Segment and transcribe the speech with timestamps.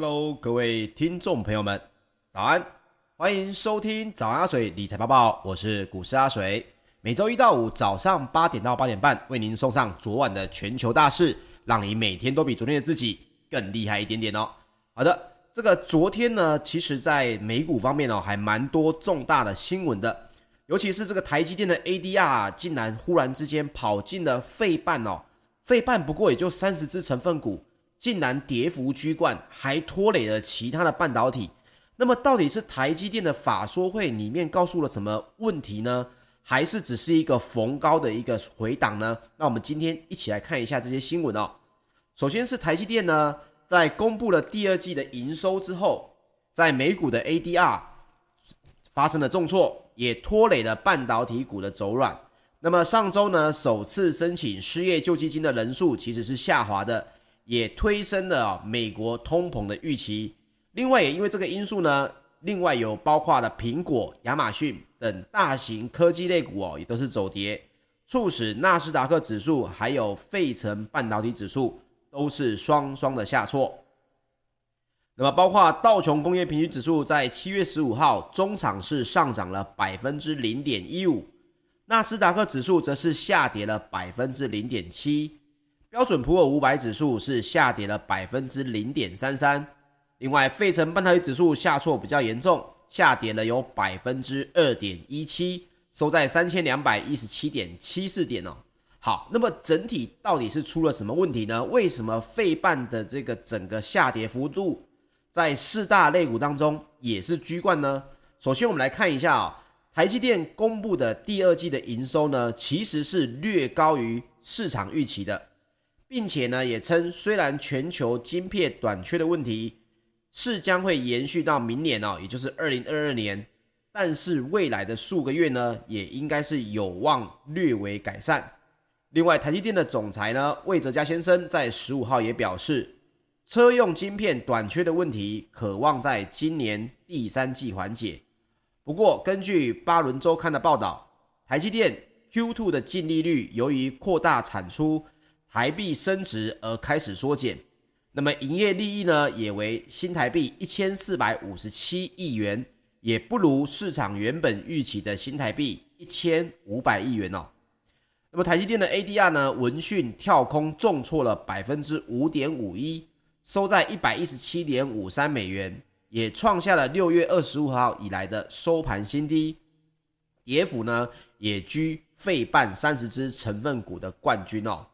[0.00, 1.80] Hello，各位听众朋友们，
[2.32, 2.64] 早安！
[3.16, 6.64] 欢迎收听早安阿水理财报报，我是股市阿水。
[7.00, 13.18] 每周一到五早上八点到八点半，为您送上昨晚的全球大事，让你每天都比昨天的自己
[13.50, 14.48] 更厉害一点点哦。
[14.94, 15.20] 好的，
[15.52, 20.30] 这个昨天呢，其实在美股方面哦，还蛮多重大的新闻的，
[20.66, 25.20] 尤其是这个台积电的 ADR 竟然忽然之间跑进了费半哦，
[25.64, 27.60] 费半不过也就三十只成分股。
[27.98, 31.50] 竟然跌幅居冠，还拖累了其他的半导体。
[31.96, 36.06] 那么，到底是台积电的法说会里面告诉了什么问题呢？
[36.42, 39.18] 还是只是一个逢高的一个回档呢？
[39.36, 41.50] 那我们今天一起来看一下这些新闻哦。
[42.14, 43.36] 首先是台积电呢，
[43.66, 46.14] 在公布了第二季的营收之后，
[46.52, 47.80] 在美股的 ADR
[48.94, 52.18] 发生了重挫，也拖累了半导体股的走软。
[52.60, 57.06] 那么上周呢，首次申请失业救济金的人数其实是下滑的。
[57.48, 60.34] 也推升了美国通膨的预期。
[60.72, 62.10] 另外，也因为这个因素呢，
[62.40, 67.58] 另外有包括了苹果、亚马逊等大型科技类股哦，也都是走跌，
[68.06, 71.80] 促使纳斯达克指数还有费城半导体指数
[72.10, 73.74] 都是双双的下挫。
[75.14, 81.24] 那么，包括道琼工业平均指数在七月十五号中场是上涨了百分之零点一五，
[81.86, 85.37] 纳斯达克指数则是下跌了百分之零点七。
[85.90, 89.66] 标准普尔五百指数是下跌了百分之零点三三，
[90.18, 98.54] 另外费城半导体指数下挫比较严重，下跌了有百分之二点一七，收在三千两百一十七点七四点哦。
[98.98, 101.64] 好，那么整体到底是出了什么问题呢？
[101.64, 104.86] 为什么费半的这个整个下跌幅度
[105.32, 108.02] 在四大类股当中也是居冠呢？
[108.38, 109.48] 首先我们来看一下啊、哦，
[109.94, 115.40] 台积电公布的第二季的营收呢，其实是略高于市场预期的。
[116.08, 119.76] 并且呢，也称虽然全球晶片短缺的问题
[120.32, 123.46] 是将会延续到明年哦，也就是二零二二年，
[123.92, 128.50] 但是未来的数个月呢，也应该是有望略为改善。
[129.10, 132.96] 另外，台积电的总裁呢，魏哲家先生在十五号也表示，
[133.44, 138.18] 车用晶片短缺的问题可望在今年第三季缓解。
[138.82, 141.06] 不过，根据巴伦周刊的报道，
[141.46, 141.94] 台积电
[142.32, 145.04] Q2 的净利率由于扩大产出。
[145.50, 147.58] 台币升值而开始缩减，
[148.12, 152.64] 那么营业利益呢，也为新台币一千四百五十七亿元，
[153.00, 157.48] 也不如市场原本预期的新台币一千五百亿元哦。
[158.30, 163.08] 那么台积电的 ADR 呢，闻讯跳空重挫了百分之五点五一，
[163.42, 165.80] 收在一百一十七点五三美元，
[166.10, 169.56] 也创下了六月二十五号以来的收盘新低，
[170.44, 171.08] 跌幅呢
[171.38, 174.86] 也居费半三十只成分股的冠军哦。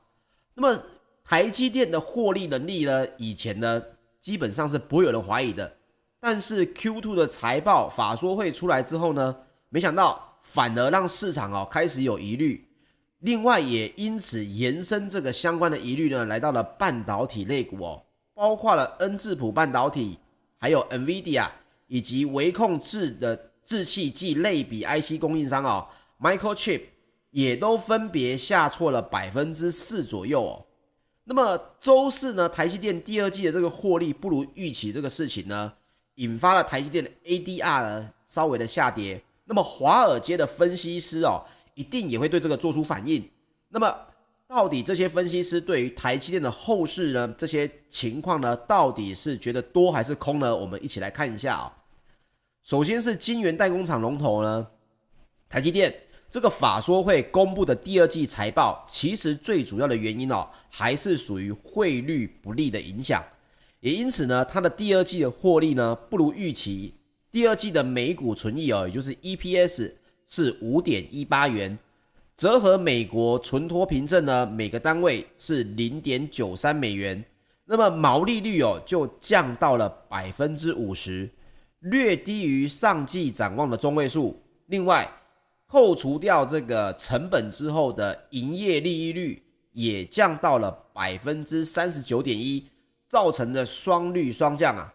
[0.55, 0.83] 那么
[1.25, 3.07] 台积电的获利能力呢？
[3.17, 3.83] 以前呢
[4.21, 5.77] 基本上是不会有人怀疑的，
[6.21, 9.37] 但是 Q2 的财报法说会出来之后呢，
[9.69, 12.69] 没想到反而让市场哦开始有疑虑。
[13.21, 18.03] 另外也因此延伸这个相关的疑虑呢，来到了半导体类股哦，
[18.35, 20.19] 包括了恩智浦半导体，
[20.59, 21.49] 还有 NVIDIA
[21.87, 25.89] 以及微控制的制器及类比 IC 供应商哦
[26.21, 26.83] ，Microchip。
[27.35, 30.65] 也都分别下挫了百分之四左右哦。
[31.25, 35.73] 那么周四呢，台积电第二季的这个获利不如预期，这个事情呢，
[36.15, 39.21] 引发了台积电的 ADR 呢稍微的下跌。
[39.47, 41.43] 那么华尔街的分析师哦，
[41.75, 43.29] 一定也会对这个做出反应。
[43.69, 43.93] 那么
[44.47, 50.55] 到底这些分析师对于台积电的后市呢，这些情况呢，到底是觉得多还是空呢？
[50.55, 51.77] 我们一起来看一下啊。
[52.63, 54.65] 首先是晶圆代工厂龙头呢，
[55.49, 55.93] 台积电。
[56.35, 63.23] 这个法说会公布的第二季财报，其实最主要的原因哦，还是属于汇率不利的影响，
[63.79, 66.93] 也因此呢，它的第二季的获利呢不如预期。
[67.31, 69.93] 第二季的每股纯益哦，也就是 EPS
[70.27, 71.79] 是五点一八元，
[72.37, 77.25] 折合美国存托凭证呢每个单位是零点九三美元，
[77.65, 81.31] 那么毛利率哦就降到了百分之五十，
[81.79, 84.37] 略低于上季展望的中位数。
[84.67, 85.09] 另外，
[85.67, 89.43] 扣除掉这个成本之后的营业利益率
[89.73, 92.65] 也降到了百分之三十九点一，
[93.09, 94.93] 造成的双率双降啊。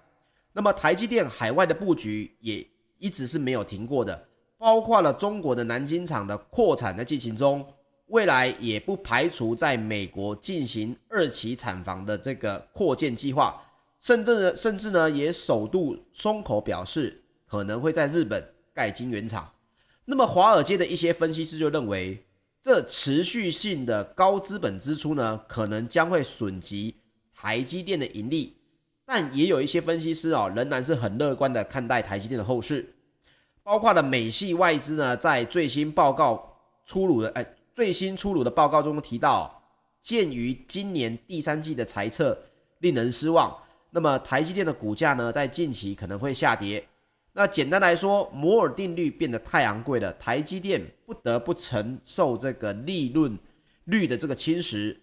[0.53, 2.65] 那么台积电海外的布局也
[2.97, 7.65] 一直是没有停过的，包括了中国的南京厂的扩产在进行中，
[8.07, 13.61] 未来也不排除在美国进行二期产房的这个扩建计划，
[13.99, 19.49] 甚至呢，甚至呢也首度松口表示可能会在日本盖晶圆厂。
[20.11, 22.25] 那么，华尔街的一些分析师就认为，
[22.63, 26.95] 这持续性的高资本支出呢，可能将会损及
[27.31, 28.57] 台积电的盈利，
[29.05, 32.91] 但也有一些分析师哦，仍然是很乐观的看待台积电的后市，
[33.61, 39.61] 包括了美系外资呢，在最新报告出炉的，哎，最新出炉的报告中提到，
[40.01, 42.35] 鉴于今年第三季的财测
[42.79, 43.55] 令人失望，
[43.91, 46.83] 那么台积电的股价呢，在近期可能会下跌。
[47.39, 53.39] 那简单来说，摩尔定律变得太昂贵了，台积电不得不承受这个利润
[53.85, 54.93] 率的这个侵蚀。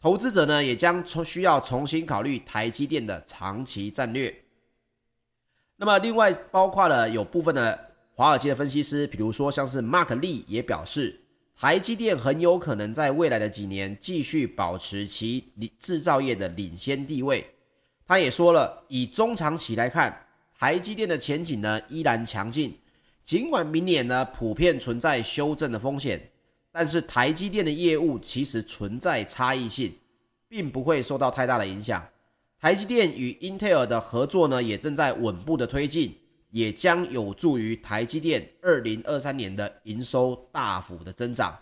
[0.00, 4.36] 投资者呢，也将重需要重新考虑台积电的长期战略。
[5.76, 7.78] 那么，另外包括了有部分的
[8.16, 11.20] 华尔街的分析师，比如说像是 Mark Lee 也表示，
[11.54, 17.46] 台积电很有可能在未来的几年继续保持其制造业的领先地位。
[18.08, 20.25] 他也说了，以中长期来看，
[20.58, 22.78] 台积电的前景呢依然强劲，
[23.22, 26.30] 尽管明年呢普遍存在修正的风险。
[26.72, 29.94] 但是台积电的业务其实存在差异性，
[30.46, 32.06] 并不会受到太大的影响。
[32.60, 36.14] 台积电与英特尔的合作呢，也正在稳步的推进，
[36.50, 41.56] 也将有助于台积电二零二三年的营收大幅的增长。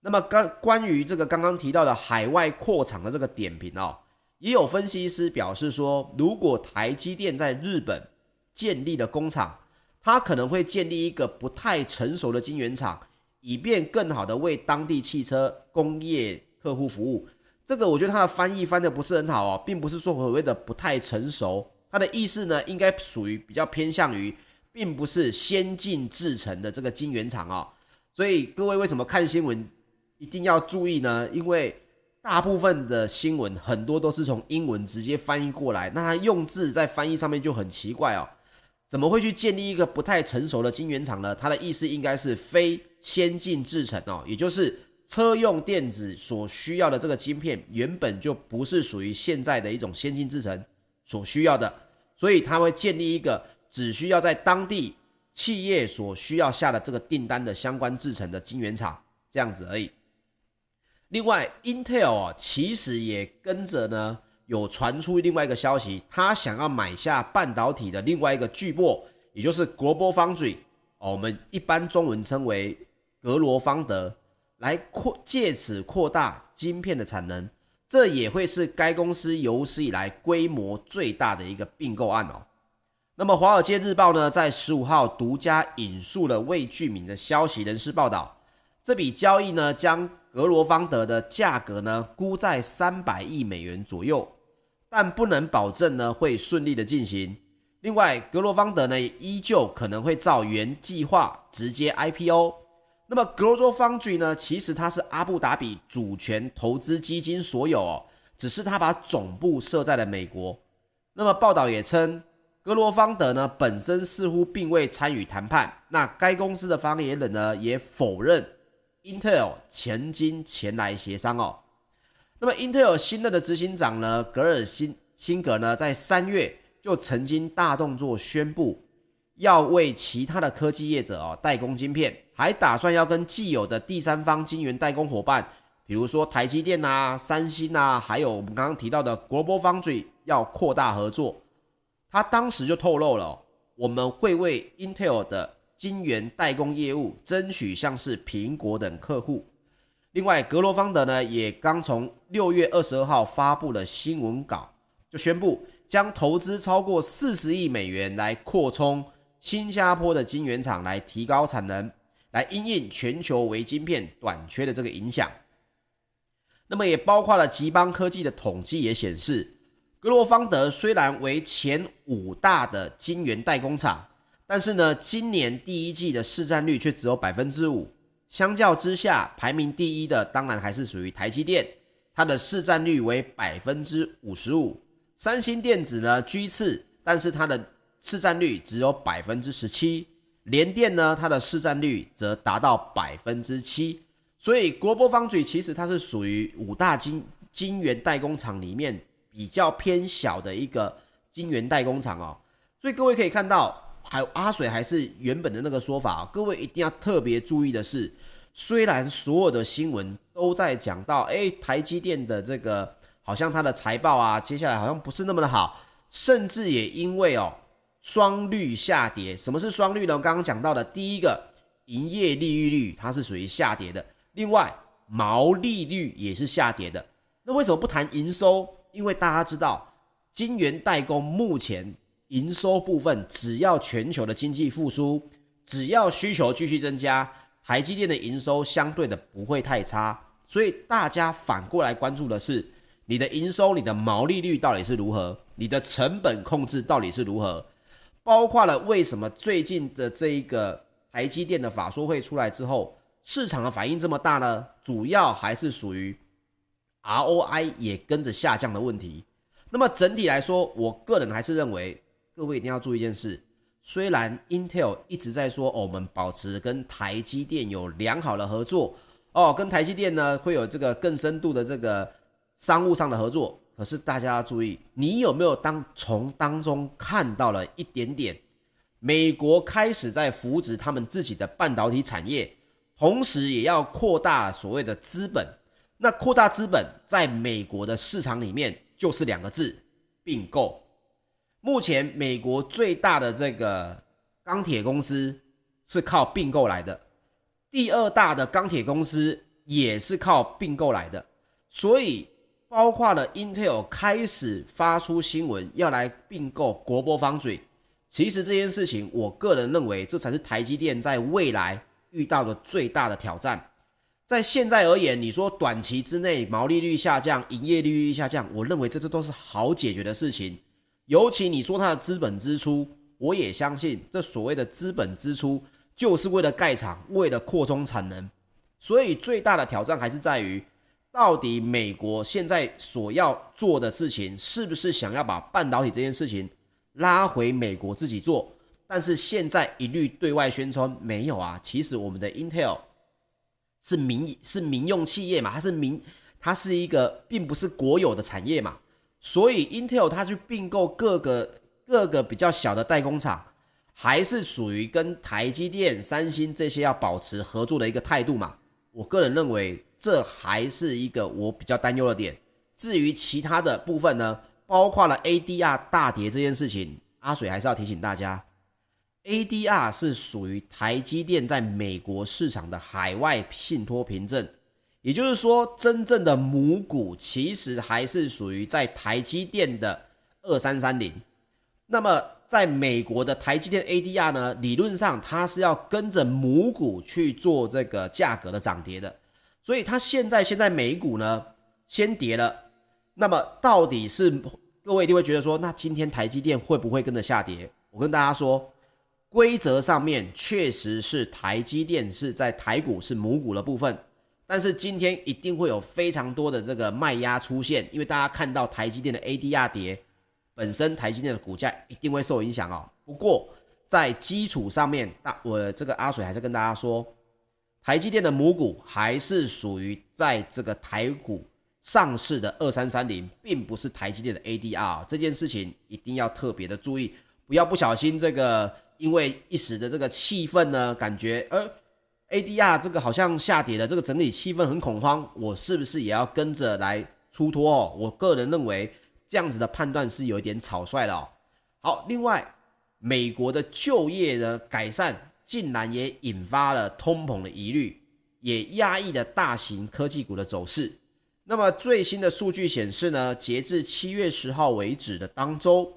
[0.00, 3.96] 那么刚关于这个刚刚提到的海外扩厂的这个点评哦，
[4.44, 8.06] 也有分析师表示说，如果台积电在日本
[8.54, 9.58] 建立的工厂，
[10.02, 13.00] 它可能会建立一个不太成熟的晶圆厂。
[13.40, 17.26] 以便更好的为当地汽车工业客户服务，
[17.64, 24.34] 这个我觉得它的翻译翻得不是很好哦，并不是说所谓的不太成熟，它的意思呢应该属于比较偏向于，
[24.72, 27.68] 并不是先进制程的这个晶圆厂哦。
[28.14, 29.66] 所以各位为什么看新闻
[30.16, 31.28] 一定要注意呢？
[31.30, 31.74] 因为
[32.24, 38.26] 大部分的新闻很多都是从英文直接翻译过来，那它用字在翻译上面就很奇怪哦。
[38.88, 41.34] 怎么会去建立一个不太成熟的晶圆厂呢？
[41.34, 44.74] 它的意思应该是非先进制程哦，也就是
[45.06, 50.64] 车用电子所需要的这个晶片原本就不是属于现在的一种先进制程
[51.04, 51.70] 所需要的，
[52.16, 54.96] 所以它会建立一个只需要在当地
[55.34, 58.98] 企业所需要下的这个订单的相关制程的晶圆厂
[59.30, 59.90] 这样子而已。
[61.14, 64.18] 另外，Intel 啊，其实也跟着呢。
[64.46, 69.00] 有传出另外一个消息，他想要买下半导体的另外一个巨擘，
[69.32, 70.56] 也就是 Global Foundry，
[70.98, 72.76] 哦，我们一般中文称为
[73.22, 74.12] 格罗方德，
[74.58, 77.48] 来扩借此扩大晶片的产能，
[77.88, 82.42] 这也会是该公司有史以来规模最大的一个并购案哦。
[83.14, 88.36] 那么《华尔街日报》呢，在十五号独家引述了未具名的消息人士报道，
[88.82, 94.28] 这笔交易呢，将格罗方德的价格呢估在三百亿美元左右。
[94.88, 97.36] 但不能保证呢会顺利的进行。
[97.82, 102.52] 另外，格罗方德呢依旧可能会照原计划直接 IPO。
[103.06, 108.02] 那么，Global Foundry 呢，其实它是阿布达比主权投资基金所有哦，
[108.36, 110.58] 只是它把总部设在了美国。
[111.12, 112.22] 那么报道也称，
[112.62, 115.72] 格罗方德呢本身似乎并未参与谈判。
[115.88, 118.44] 那该公司的发言人呢也否认
[119.04, 121.58] Intel 曾经前来协商哦。
[122.38, 128.82] 那么，英特尔新任的执行长呢，格尔辛辛格呢，在三月就曾经大动作宣布，
[129.36, 135.46] 要为其他的科技业者哦代工晶片，还打算要跟既有的第三方晶圆代工伙伴，
[135.84, 141.36] 比如说台积电啊、三星啊，还有我们刚刚提到的 Global Foundry 要扩大合作。
[142.10, 143.38] 他当时就透露了，
[143.74, 149.48] 我们会为英特尔的晶圆代工业务争取像是苹果等客户。
[150.12, 154.72] 另外，格罗方德呢也刚从六月二十二号发布了新闻稿，
[155.10, 159.04] 就宣布将投资超过四十亿美元来扩充
[159.40, 161.90] 新加坡的晶圆厂，来提高产能，
[162.30, 165.30] 来因应全球微晶片短缺的这个影响。
[166.68, 169.56] 那么也包括了吉邦科技的统计也显示，
[169.98, 174.06] 格罗方德虽然为前五大的晶圆代工厂，
[174.46, 177.88] 但是呢，今年第一季的市占率却只有百分之五。
[178.28, 181.66] 相较之下，排名第一的当然还是属于台积电，
[182.14, 184.78] 它的市占率为百分之五十五。
[185.16, 187.64] 三星电子呢居次，但是它的
[188.00, 190.06] 市占率只有百分之十七。
[190.44, 194.02] 联电呢，它的市占率则达到百分之七。
[194.38, 200.94] 所以，Global Foundry 其实它是属于五大晶晶圆代工厂里面比较偏小的一个
[201.32, 202.36] 晶圆代工厂哦。
[202.78, 203.80] 所以各位可以看到。
[204.04, 208.12] 还有阿水还是原本的那个说法，各位一定要特别注意的是，
[208.52, 215.80] 虽然所有的新闻都在讲到，哎，台积电的这个好像它的财报啊，接下来好像不是那么的好，
[216.10, 217.52] 甚至也因为哦
[218.02, 219.36] 双率下跌。
[219.36, 220.18] 什么是双率呢？
[220.18, 221.42] 刚刚讲到的第一个，
[221.86, 224.72] 营业利率率它是属于下跌的，另外
[225.06, 227.04] 毛利率也是下跌的。
[227.42, 228.68] 那为什么不谈营收？
[228.92, 229.90] 因为大家知道。
[230.32, 231.94] 金圆代工目前
[232.28, 235.22] 营收部分，只要全球的经济复苏，
[235.66, 237.30] 只要需求继续增加，
[237.62, 240.18] 台积电的营收相对的不会太差。
[240.46, 242.66] 所以大家反过来关注的是，
[243.06, 247.64] 你的营收、你的毛利率到底是如何，你的成本控制到底是如何，
[248.22, 254.66] 包括了为什么最近的这一个台积电的法说会出来之后，市场的反应这么大呢？
[254.82, 256.16] 主要还是属于
[257.02, 259.24] ROI 也跟着下降的问题。
[259.70, 262.00] 那么整体来说，我个人还是认为，
[262.36, 263.40] 各位一定要注意一件事：
[263.80, 268.96] 虽然 Intel 一直在说，哦，我们保持跟台积电有良好的合作，
[269.32, 272.10] 哦，跟台积电呢会有这个更深度的这个
[272.58, 273.60] 商务上的合作。
[273.76, 278.36] 可是大家要注意，你有没有当从当中看到了一点点，
[278.98, 282.52] 美国开始在扶植他们自己的半导体产业，
[282.96, 285.46] 同时也要扩大所谓的资本。
[285.96, 288.76] 那扩大资本在美国的市场里面。
[288.96, 289.76] 就是两个字，
[290.22, 290.80] 并购。
[291.64, 293.98] 目前美国最大的这个
[294.44, 295.34] 钢铁公司
[295.86, 297.00] 是靠并购来的，
[297.70, 301.24] 第二大的钢铁公司也是靠并购来的，
[301.70, 302.28] 所以
[302.68, 307.58] 包括了 Intel 开始发出新闻要来并购国波方嘴。
[308.10, 313.70] 其实这件事情，我个人认为这才是台积电在未来遇到的最大的挑战。
[314.26, 320.58] 在现在而言，你说短期之内毛利率下降、营业利率下降，我认为这这都是好解决的事情。
[321.06, 325.62] 尤其你说它的资本支出，我也相信这所谓的资本支出
[325.94, 328.30] 就是为了盖厂、为了扩充产能。
[328.80, 330.62] 所以最大的挑战还是在于，
[331.10, 336.48] 到底美国现在所要做的事情，是不是想要把半导体这件事情
[336.94, 338.50] 拉回美国自己做？
[338.86, 342.78] 但是现在一律对外宣称没有啊，其实我们的 Intel。
[343.86, 346.00] 是民是民用企业嘛，它是民，
[346.40, 348.78] 它是一个并不是国有的产业嘛，
[349.26, 351.50] 所以 Intel 它去并购各个
[351.86, 353.42] 各个比较小的代工厂，
[353.94, 358.54] 还是属于跟台积电、三星这些要保持合作的一个态度嘛。
[358.92, 362.36] 我个人认为这还是一个我比较担忧的点。
[362.76, 368.44] 至于其他的部分呢，包括了 ADR 大跌这件事情，阿水还是要提醒大家。
[369.24, 374.46] ADR 是属于台积电在美国市场的海外信托凭证，
[375.04, 380.00] 也就是说，真正的母股其实还是属于在台积电的
[380.40, 381.12] 二三三零。
[381.86, 389.14] 那么，在美国的台积电 ADR 呢，理论上它是要跟着母股去做这个价格的涨跌的，
[389.62, 391.44] 所以它现在现在美股呢
[391.86, 392.58] 先跌了，
[393.12, 394.30] 那么到底是
[394.82, 397.70] 各位一定会觉得说，那今天台积电会不会跟着下跌？
[397.90, 398.70] 我跟大家说。
[399.28, 403.98] 规则上面确实是台积电是在台股是母股的部分，
[404.46, 410.02] 但是今天一定会有非常多的这个卖压出现，因为大家看到台积电的 ADR 跌，
[410.54, 412.88] 本身台积电的股价一定会受影响哦。
[413.04, 413.48] 不过
[413.86, 417.06] 在基础上面，大我这个阿水还是跟大家说，
[417.82, 421.46] 台积电的母股还是属于在这个台股
[421.80, 427.14] 上市的二三三零，并不是台积电的 ADR，这件事情一定要特别的注意，
[427.46, 428.72] 不要不小心这个。
[428.96, 431.68] 因为一时的这个气氛呢，感觉呃
[432.34, 437.94] ，ADR 这个好像下跌了，这个整体气氛很恐慌，我是不是也要跟着来出脱哦？
[437.96, 438.92] 我个人认为
[439.28, 441.28] 这样子的判断是有一点草率了。
[441.80, 442.54] 好，另外，
[442.98, 448.02] 美国的就业的改善竟然也引发了通膨的疑虑，
[448.40, 450.92] 也压抑了大型科技股的走势。
[451.44, 455.92] 那么最新的数据显示呢，截至七月十号为止的当周。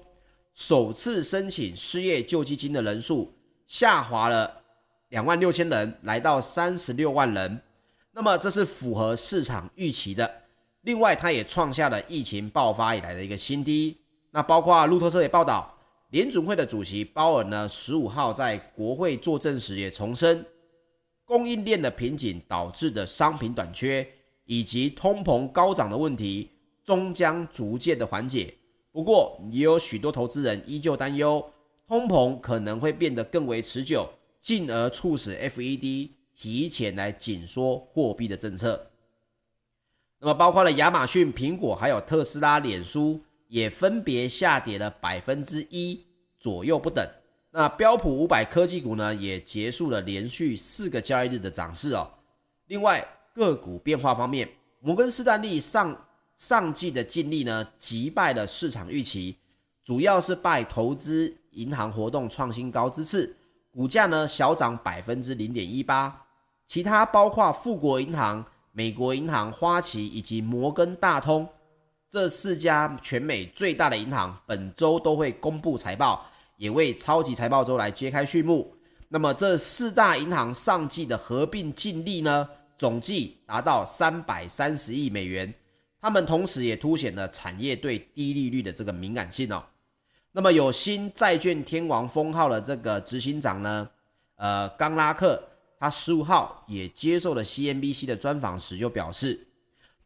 [0.54, 3.32] 首次申请失业救济金的人数
[3.68, 4.60] 下滑了
[5.10, 7.60] 两万六千人，来到三十六万人。
[8.12, 10.30] 那么这是符合市场预期的。
[10.82, 13.96] 另外，它也创下了疫情爆发以来的一个新低。
[14.30, 15.74] 那包括路透社也报道，
[16.10, 20.44] 联准会的主席鲍尔呢，十五号在国会作证时也重申，
[21.24, 24.06] 供应链的瓶颈导致的商品短缺
[24.44, 26.50] 以及通膨高涨的问题，
[26.84, 28.54] 终将逐渐的缓解。
[28.92, 31.44] 不过，也有许多投资人依旧担忧，
[31.86, 34.08] 通膨可能会变得更为持久，
[34.48, 38.82] 进而促使 FED 提前来紧缩货币的政策。
[40.18, 46.02] 那么，包括了亚马逊、苹果，还有特斯拉、脸书，也分别下跌了百分之一
[46.38, 47.06] 左右不等。
[47.50, 52.10] 那标普五百科技股呢，也结束了连续四个交易日的涨势哦。
[52.68, 54.48] 另外，个股变化方面，
[54.80, 55.94] 摩根士丹利上。
[56.38, 59.36] 上季的净利呢，击败了市场预期，
[59.84, 63.36] 主要是拜投资银行活动创新高之赐，
[63.78, 66.12] 股价呢小涨百分之零点一八。
[66.66, 71.48] 其他包括富国银行、美国银行、花旗以及摩根大通，
[72.10, 78.74] 这四家全美最大的银行本周都会公布财报，也为超级财报周来揭开序幕。
[79.08, 85.54] 那么这四大银行上季的合并净利呢，总计达到三百三十亿美元。
[86.00, 89.62] 他们同时也凸显了产业对低利率的这个敏感性哦。
[90.38, 93.90] 那么有新债券天王封号的这个执行长呢，
[94.36, 95.42] 呃，冈拉克，
[95.80, 99.44] 他十五号也接受了 CNBC 的专访时就表示，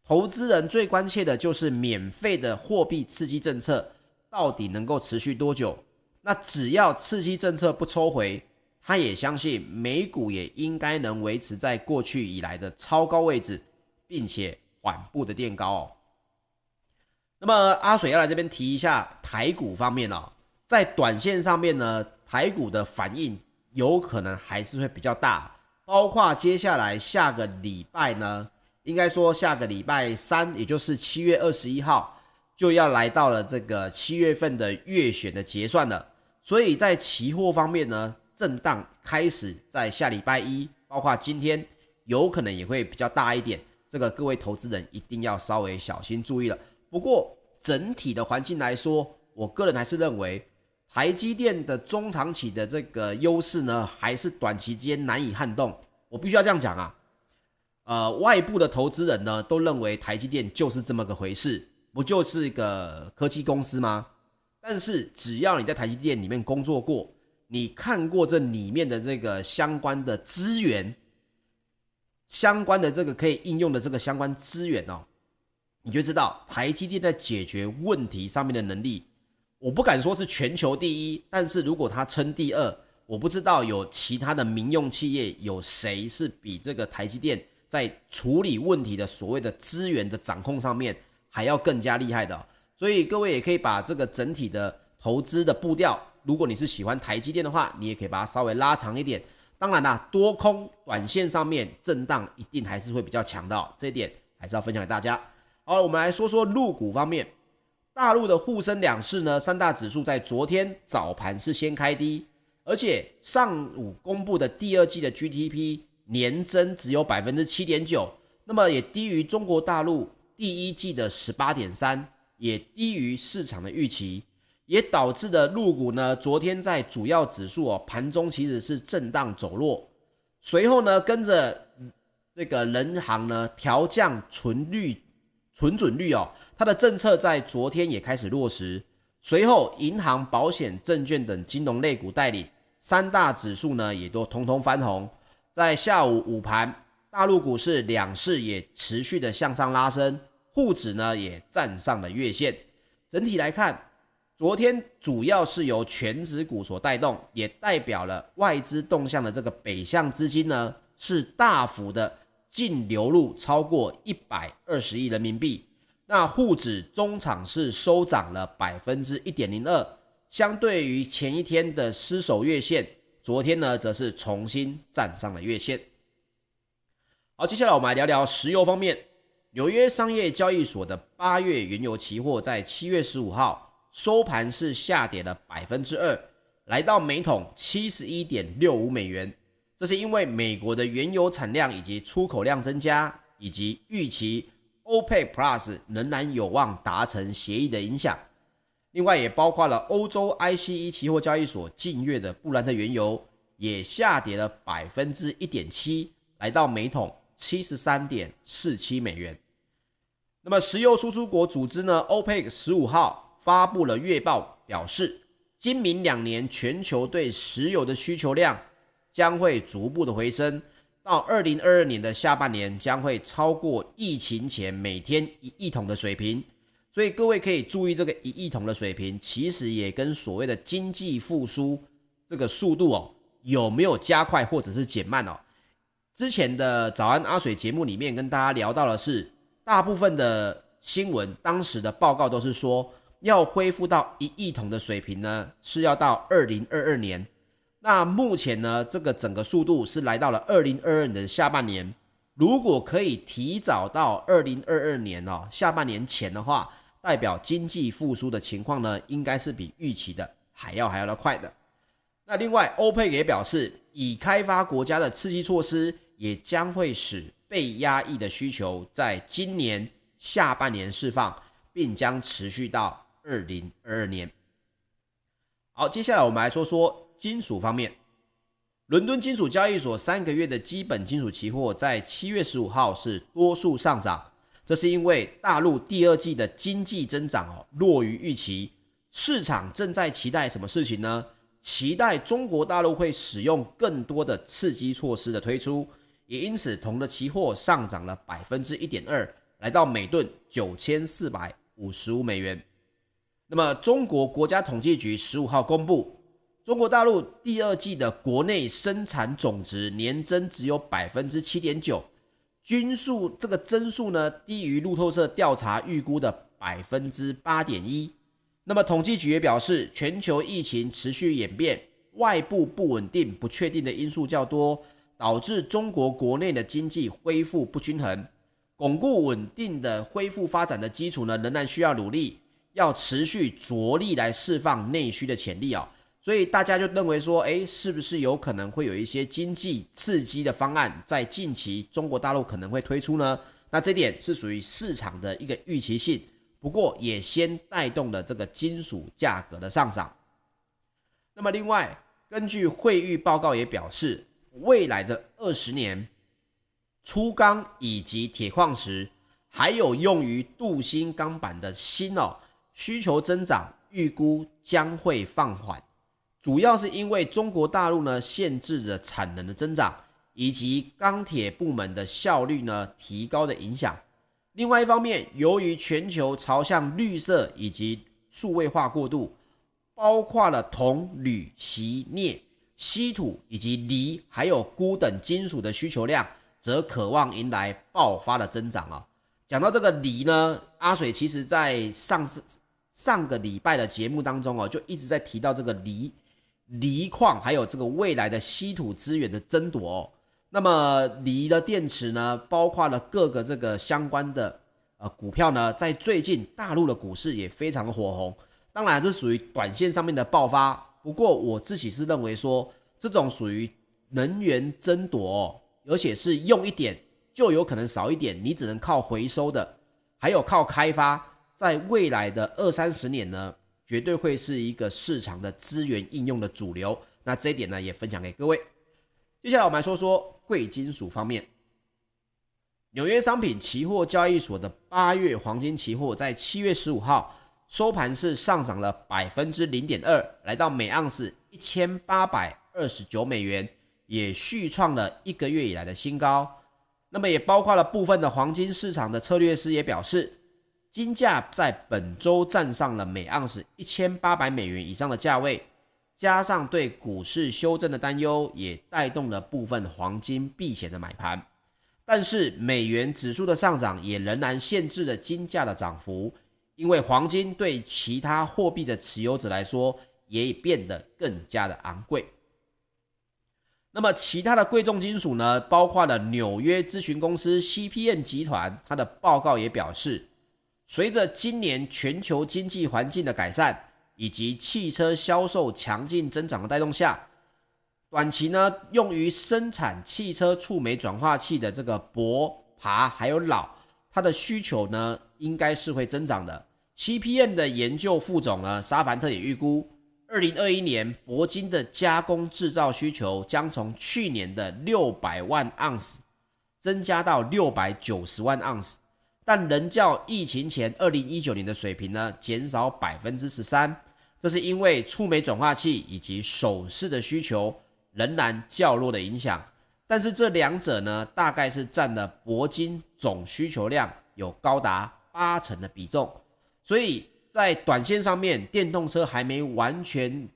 [0.03, 3.87] 投资人最关切的就是免费的货币刺激政策
[4.31, 5.79] 到底能够持续多久？
[6.23, 8.43] 那只要刺激政策不抽回，
[8.81, 13.61] 他也相信美股也应该能维持在过去以来的超高位置，
[14.07, 15.95] 并且缓步的垫高。
[17.45, 17.53] 那么
[17.83, 20.31] 阿水要来这边提一下台股方面哦，
[20.69, 23.37] 在短线上面呢，台股的反应
[23.73, 25.51] 有可能还是会比较大，
[25.85, 28.49] 包括接下来下个礼拜呢，
[28.85, 32.17] 应该说下个礼拜三，也就是七月二十一号，
[32.57, 36.07] 就要来到了这个七月份的月选的结算了，
[36.45, 41.67] 所以在期货方面呢，震荡开始在下礼拜一，包括今天
[42.05, 43.59] 有可能也会比较大一点，
[43.91, 46.57] 这个各位投资人一定要稍微小心注意了。
[46.93, 50.47] 不过整体的环境来说，我个人还是认为
[50.87, 55.75] 台积电的中长期的这个优势呢，还是短期间难以撼动。
[56.11, 56.95] 我必须要这样讲啊，
[57.85, 64.07] 呃，外部的投资人呢都认为台积电就是这么个回事，不就是一个科技公司吗？
[64.61, 67.11] 但是只要你在台积电里面工作过，
[67.49, 70.95] 你看过这里面的这个相关的资源，
[72.27, 75.03] 相关的这个可以应用的这个相关资源哦。
[75.83, 79.05] 你就知道台积电在解决问题上面的能力，
[79.59, 90.97] 我不敢说是全球第一，但是如果它称第二，我不知道有其他的民用企业有谁是比这个台积电在处理问题的所谓的资源的掌控上面
[91.29, 92.47] 还要更加厉害的。
[92.77, 99.21] 所以各位也可以把这个整体的投资的步调，如果你是喜欢台积电的话，你也可以把它稍微拉长一点。
[99.59, 105.21] 当然啦，多空短线上面震荡一定还是会比较强的，这一点还是要分享给大家。
[105.65, 107.25] 好，我们来说说陆股方面，
[107.95, 112.27] 大陆的沪深两市呢，三大指数在昨天早盘是先开低，
[112.65, 118.13] 而且上午公布的第二季的 GDP 年增只有百分之七点九，
[118.45, 124.25] 那么也低于中国大陆第一季的十八点三，也低于市场的预期，
[124.67, 129.89] 也导致的陆股呢，昨天在主要指数哦盘中其实是震荡走弱，
[130.41, 131.69] 随后呢跟着
[132.35, 135.01] 这个人行呢调降存率。
[135.55, 138.83] 存准率哦，它的政策在昨天也开始落实。
[139.21, 142.47] 随后，银行、保险、证券等金融类股带领
[142.81, 145.09] 三大指数呢，也都通通翻红。
[145.55, 146.75] 在下午午盘，
[147.11, 150.19] 大陆股市两市也持续的向上拉升，
[150.53, 152.57] 沪指呢也站上了月线。
[153.13, 153.79] 整体来看，
[154.37, 162.19] 昨天主要是由全指股所带动，也代表了外资动向的这个北向资金呢是大幅的。
[162.53, 165.65] 净流入超过一百二十亿人民币，
[166.05, 172.87] 那沪指中场是收涨了百分之一点零二，相对于前一天的失守月线，
[173.23, 175.81] 昨天呢则是重新站上了月线。
[177.37, 178.99] 好，接下来我们来聊聊石油方面，
[179.53, 186.19] 纽约商业交易所的八月原油期货在七月十五号收盘是下跌了百分之二，
[186.67, 189.33] 来到每桶七十一点六五美元。
[189.83, 194.49] 这是因为美国的原油产量以及出口量增加，以及预期
[194.85, 198.17] OPEC Plus 仍然有望达成协议的影响。
[198.93, 203.21] 另外，也包括了欧洲 ICE 期货交易所近月的布兰特原油
[203.57, 209.37] 也下跌了百分之一点七，来到每桶七十三点四七美元。
[210.43, 215.21] 那么，石油输出国组织呢，OPEC 十五号发布了月报，表示
[215.59, 218.57] 今明两年全球对石油的需求量。
[219.13, 220.61] 将会逐步的回升，
[221.03, 226.43] 到二零二二年的下半年将会超过疫情前每天一亿桶的水平。
[226.95, 231.83] 所以各位可以注意这个一亿桶的水平，其实也跟所谓的经济复苏
[232.29, 233.11] 这个速度哦
[233.43, 235.39] 有没有加快或者是减慢哦。
[236.15, 239.31] 之前的早安阿水节目里面跟大家聊到的是，
[239.65, 247.27] 大部分的新闻当时的报告都是说要恢复到一亿桶的水平呢，是要到二零二二年。
[247.85, 251.93] 那目前呢，这个整个速度是来到了二零二二年的下半年。
[252.35, 261.53] 如果可以提早到二零二二年哦，下半年前的话，代表经济复苏的情况呢，应该是比预期的还要还要的快的。
[262.25, 269.87] 那另外，欧佩也表示，已开发国家的刺激措施也将会使被压抑的需求在今年
[270.19, 271.37] 下半年释放，
[271.73, 274.31] 并将持续到二零二二年。
[275.73, 277.93] 好，接下来我们来说说金属方面。
[278.87, 284.21] 伦敦金属交易所三个月的基本金属期货在七月十五号是多数上涨，
[284.67, 288.73] 这是因为大陆第二季的经济增长哦弱于预期，
[289.13, 291.25] 市场正在期待什么事情呢？
[291.63, 295.89] 期待中国大陆会使用更多的刺激措施的推出，
[296.27, 302.61] 也因此铜的期货上涨了百分之一点二，来到每吨九千四百五十五美元。
[303.47, 306.19] 那么中国国家统计局十五号公布。
[306.65, 312.01] 中国大陆第二季的国内生产总值年增只有百分之七点九，
[312.63, 318.09] 均数这个增速呢低于路透社调查预估的百分之八点一。
[318.63, 321.81] 那么统计局也表示，全球疫情持续演变，
[322.13, 324.81] 外部不稳定、不确定的因素较多，
[325.17, 328.25] 导致中国国内的经济恢复不均衡，
[328.77, 332.39] 巩固稳定的恢复发展的基础呢仍然需要努力，
[332.75, 335.91] 要持续着力来释放内需的潜力啊、
[336.23, 343.37] 所以大家就认为说，诶，是不是有可能会有一些经济刺激的方案在近期中国大陆可能会推出呢？
[343.71, 346.23] 那这点是属于市场的一个预期性，
[346.61, 350.15] 不过也先带动了这个金属价格的上涨。
[351.35, 354.25] 那么另外，根据会誉报告也表示，
[354.61, 356.07] 未来的二十年，
[357.03, 359.11] 粗钢以及铁矿石，
[359.49, 362.39] 还有用于镀锌钢板的锌哦，
[362.73, 365.83] 需求增长预估将会放缓。
[366.43, 369.95] 主要是因为中国大陆呢限制着产能的增长，
[370.35, 373.97] 以及钢铁部门的效率呢提高的影响。
[374.55, 379.33] 另外一方面，由于全球朝向绿色以及数位化过渡，
[379.95, 382.43] 包括了铜、铝、锡、镍、
[382.77, 386.27] 稀土以及锂还有钴等金属的需求量，
[386.61, 389.07] 则渴望迎来爆发的增长啊。
[389.47, 392.43] 讲到这个锂呢，阿水其实在上次
[392.95, 396.13] 上个礼拜的节目当中哦，就一直在提到这个锂。
[396.81, 400.11] 锂矿还有这个未来的稀土资源的争夺哦，
[400.49, 404.59] 那么锂的电池呢，包括了各个这个相关的
[404.97, 408.35] 呃股票呢，在最近大陆的股市也非常的火红。
[408.73, 412.67] 当然这属于短线上面的爆发，不过我自己是认为说，
[412.99, 413.71] 这种属于
[414.09, 416.99] 能源争夺哦，而且是用一点
[417.35, 419.77] 就有可能少一点，你只能靠回收的，
[420.17, 421.23] 还有靠开发，
[421.55, 423.55] 在未来的二三十年呢。
[423.93, 426.99] 绝对会是一个市场的资源应用的主流。
[427.25, 428.59] 那这一点呢，也分享给各位。
[429.43, 431.47] 接下来我们来说说贵金属方面。
[432.93, 443.69] 纽约商品期货交易所的八月黄金期货在七月十五号收盘是上涨了百分之零点二，来到每盎司一千八百二十九美元，
[444.07, 446.51] 也续创了一个月以来的新高。
[447.11, 450.39] 那么也包括了部分的黄金市场的策略师也表示。
[450.93, 455.65] 金价在本周站上了每盎司一千八百美元以上的价位，
[456.19, 461.43] 加上对股市修正的担忧，也带动了部分黄金避险的买盘。
[462.05, 466.31] 但是美元指数的上涨也仍然限制了金价的涨幅，
[466.75, 472.27] 因为黄金对其他货币的持有者来说也变得更加的昂贵。
[473.93, 480.29] 那么其他的贵重金属呢，包括了纽约咨询公司 CPM 集团，它的报告也表示。
[480.87, 483.79] 随着今年全球经济环境的改善，
[484.15, 487.19] 以及汽车销售强劲增长的带动下，
[488.11, 493.67] 短期呢用于生产汽车触媒转化器的这个铂、钯还有铑，
[494.11, 496.67] 它的需求呢应该是会增长的。
[496.99, 499.91] CPM 的研究副总呢沙凡特也预估，
[500.29, 506.21] 二零二一年铂金的加工制造需求将从去年的六百万盎司
[506.81, 508.99] 增加到六百九十万盎司。
[509.45, 513.95] 但仍较疫情前二零一九年的水平呢减少百分之十三，
[514.41, 517.75] 这是因为触媒转化器以及首饰的需求
[518.13, 519.61] 仍然较弱的影响。
[520.07, 526.33] 但是这两者呢，大概是占了铂金总需求量有高达八成的比重。
[526.85, 530.49] 所以在短线上面，电动车还没完全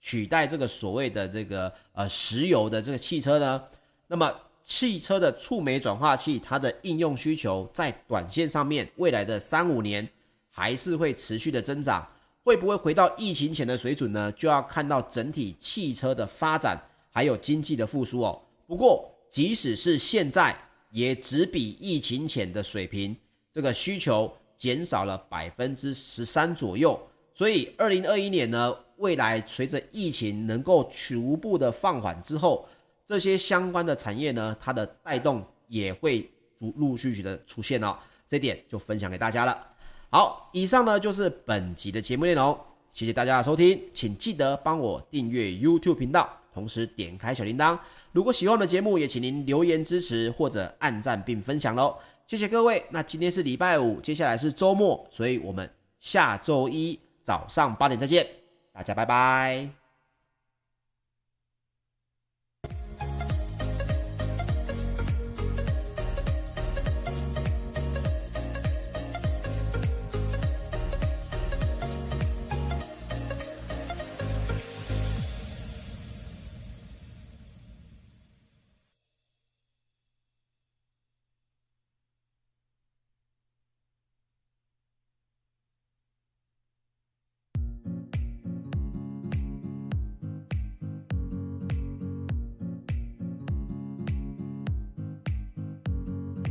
[0.00, 3.62] 取代这个所谓的这个呃石油的这个汽车呢，
[4.06, 4.32] 那么。
[4.64, 10.08] 汽车的触媒转化器，它的应用需求在短线上面，未来的三五年
[10.50, 12.06] 还是会持续的增长。
[12.44, 14.32] 会不会回到疫情前的水准呢？
[14.32, 16.76] 就要看到整体汽车的发展，
[17.10, 18.42] 还有经济的复苏哦。
[18.66, 20.56] 不过，即使是现在，
[20.90, 23.16] 也只比疫情前的水平，
[23.52, 27.00] 这个需求减少了百分之十三左右。
[27.32, 32.66] 所以，二零二一年呢，未来随着疫情能够逐步的放缓之后，
[33.06, 37.96] 这些相关的产业呢，它的带动也会逐陆续续的出现哦。
[38.28, 39.66] 这点就分享给大家了。
[40.08, 42.58] 好，以上呢就是本集的节目内容，
[42.92, 47.78] 谢谢大家的收听，请记得帮我订阅 YouTube 频道，同时点开小铃铛。
[48.12, 52.84] 如果喜欢我的节目，也请您留言支持或者按赞并分享喽，谢谢各位。
[52.90, 58.26] 那今天是礼拜五，接下来是周末，所以我们下周一早上八点再见，
[58.72, 59.81] 大家拜拜。